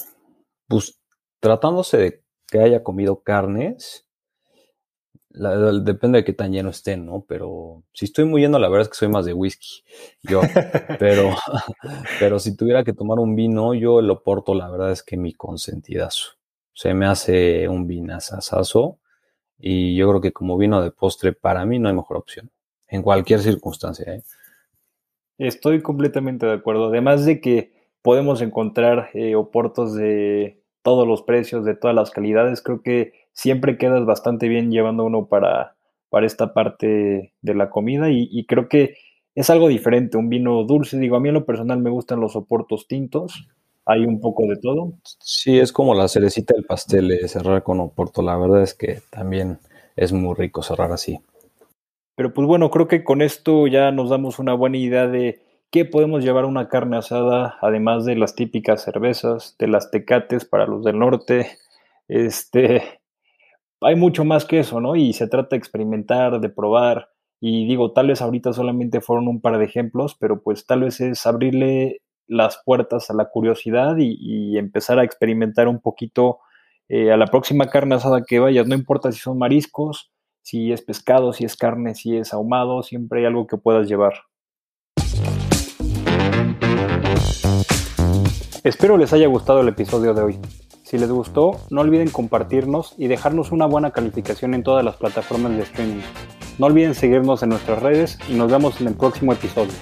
pues 0.66 1.00
tratándose 1.40 1.96
de 1.96 2.24
que 2.46 2.58
haya 2.60 2.82
comido 2.82 3.22
carnes, 3.22 4.07
depende 5.30 6.18
de 6.18 6.24
qué 6.24 6.32
tan 6.32 6.52
lleno 6.52 6.70
estén, 6.70 7.06
¿no? 7.06 7.24
Pero 7.28 7.82
si 7.92 8.06
estoy 8.06 8.24
muy 8.24 8.42
lleno, 8.42 8.58
la 8.58 8.68
verdad 8.68 8.82
es 8.82 8.88
que 8.88 8.96
soy 8.96 9.08
más 9.08 9.24
de 9.24 9.34
whisky, 9.34 9.82
yo. 10.22 10.40
pero, 10.98 11.30
pero 12.18 12.38
si 12.38 12.56
tuviera 12.56 12.84
que 12.84 12.92
tomar 12.92 13.18
un 13.18 13.34
vino, 13.36 13.74
yo 13.74 14.00
el 14.00 14.10
Oporto, 14.10 14.54
la 14.54 14.70
verdad 14.70 14.92
es 14.92 15.02
que 15.02 15.16
mi 15.16 15.34
consentidazo. 15.34 16.32
Se 16.72 16.94
me 16.94 17.06
hace 17.06 17.68
un 17.68 17.86
vinazazazo 17.86 18.98
y 19.58 19.96
yo 19.96 20.08
creo 20.08 20.20
que 20.20 20.32
como 20.32 20.56
vino 20.56 20.80
de 20.82 20.92
postre, 20.92 21.32
para 21.32 21.64
mí 21.64 21.78
no 21.78 21.88
hay 21.88 21.94
mejor 21.94 22.16
opción, 22.16 22.50
en 22.86 23.02
cualquier 23.02 23.40
circunstancia, 23.40 24.14
¿eh? 24.14 24.22
Estoy 25.38 25.82
completamente 25.82 26.46
de 26.46 26.52
acuerdo. 26.52 26.86
Además 26.86 27.24
de 27.24 27.40
que 27.40 27.72
podemos 28.02 28.42
encontrar 28.42 29.10
eh, 29.14 29.36
oportos 29.36 29.94
de 29.94 30.60
todos 30.82 31.06
los 31.06 31.22
precios, 31.22 31.64
de 31.64 31.76
todas 31.76 31.94
las 31.94 32.10
calidades, 32.10 32.60
creo 32.60 32.82
que 32.82 33.12
siempre 33.38 33.78
quedas 33.78 34.04
bastante 34.04 34.48
bien 34.48 34.72
llevando 34.72 35.04
uno 35.04 35.26
para, 35.26 35.76
para 36.10 36.26
esta 36.26 36.52
parte 36.54 37.32
de 37.40 37.54
la 37.54 37.70
comida 37.70 38.10
y, 38.10 38.44
creo 38.46 38.68
que 38.68 38.96
es 39.36 39.48
algo 39.48 39.68
diferente, 39.68 40.16
un 40.16 40.28
vino 40.28 40.64
dulce. 40.64 40.98
Digo, 40.98 41.14
a 41.14 41.20
mí 41.20 41.28
en 41.28 41.36
lo 41.36 41.46
personal 41.46 41.78
me 41.78 41.88
gustan 41.88 42.18
los 42.18 42.34
oportos 42.34 42.88
tintos, 42.88 43.46
hay 43.86 44.04
un 44.04 44.20
poco 44.20 44.44
de 44.48 44.56
todo. 44.56 44.94
Sí, 45.20 45.56
es 45.56 45.72
como 45.72 45.94
la 45.94 46.08
cerecita 46.08 46.52
del 46.52 46.64
pastel, 46.64 47.12
eh, 47.12 47.28
cerrar 47.28 47.62
con 47.62 47.78
oporto. 47.78 48.22
La 48.22 48.36
verdad 48.36 48.60
es 48.60 48.74
que 48.74 49.02
también 49.08 49.60
es 49.94 50.12
muy 50.12 50.34
rico 50.34 50.64
cerrar 50.64 50.90
así. 50.90 51.20
Pero 52.16 52.34
pues 52.34 52.44
bueno, 52.44 52.70
creo 52.70 52.88
que 52.88 53.04
con 53.04 53.22
esto 53.22 53.68
ya 53.68 53.92
nos 53.92 54.10
damos 54.10 54.40
una 54.40 54.54
buena 54.54 54.78
idea 54.78 55.06
de 55.06 55.40
qué 55.70 55.84
podemos 55.84 56.24
llevar 56.24 56.44
una 56.44 56.68
carne 56.68 56.96
asada, 56.96 57.56
además 57.60 58.04
de 58.04 58.16
las 58.16 58.34
típicas 58.34 58.82
cervezas, 58.82 59.54
de 59.60 59.68
las 59.68 59.92
tecates 59.92 60.44
para 60.44 60.66
los 60.66 60.82
del 60.82 60.98
norte. 60.98 61.46
Este, 62.08 62.97
hay 63.80 63.96
mucho 63.96 64.24
más 64.24 64.44
que 64.44 64.60
eso, 64.60 64.80
¿no? 64.80 64.96
Y 64.96 65.12
se 65.12 65.28
trata 65.28 65.50
de 65.50 65.58
experimentar, 65.58 66.40
de 66.40 66.48
probar. 66.48 67.10
Y 67.40 67.66
digo, 67.66 67.92
tal 67.92 68.08
vez 68.08 68.20
ahorita 68.20 68.52
solamente 68.52 69.00
fueron 69.00 69.28
un 69.28 69.40
par 69.40 69.58
de 69.58 69.64
ejemplos, 69.64 70.16
pero 70.18 70.42
pues 70.42 70.66
tal 70.66 70.80
vez 70.80 71.00
es 71.00 71.24
abrirle 71.26 72.02
las 72.26 72.60
puertas 72.64 73.10
a 73.10 73.14
la 73.14 73.26
curiosidad 73.26 73.96
y, 73.98 74.58
empezar 74.58 74.98
a 74.98 75.04
experimentar 75.04 75.68
un 75.68 75.80
poquito 75.80 76.40
eh, 76.88 77.12
a 77.12 77.16
la 77.16 77.26
próxima 77.26 77.68
carne 77.68 77.94
asada 77.94 78.24
que 78.26 78.40
vayas, 78.40 78.66
no 78.66 78.74
importa 78.74 79.12
si 79.12 79.20
son 79.20 79.38
mariscos, 79.38 80.10
si 80.42 80.72
es 80.72 80.82
pescado, 80.82 81.32
si 81.32 81.44
es 81.44 81.56
carne, 81.56 81.94
si 81.94 82.16
es 82.16 82.34
ahumado, 82.34 82.82
siempre 82.82 83.20
hay 83.20 83.26
algo 83.26 83.46
que 83.46 83.56
puedas 83.56 83.88
llevar. 83.88 84.14
Espero 88.64 88.98
les 88.98 89.12
haya 89.12 89.28
gustado 89.28 89.60
el 89.60 89.68
episodio 89.68 90.12
de 90.12 90.22
hoy. 90.22 90.38
Si 90.88 90.96
les 90.96 91.10
gustó, 91.10 91.60
no 91.68 91.82
olviden 91.82 92.08
compartirnos 92.08 92.94
y 92.96 93.08
dejarnos 93.08 93.52
una 93.52 93.66
buena 93.66 93.90
calificación 93.90 94.54
en 94.54 94.62
todas 94.62 94.82
las 94.82 94.96
plataformas 94.96 95.54
de 95.54 95.64
streaming. 95.64 96.00
No 96.58 96.64
olviden 96.64 96.94
seguirnos 96.94 97.42
en 97.42 97.50
nuestras 97.50 97.82
redes 97.82 98.18
y 98.26 98.32
nos 98.32 98.50
vemos 98.50 98.80
en 98.80 98.86
el 98.86 98.94
próximo 98.94 99.34
episodio. 99.34 99.74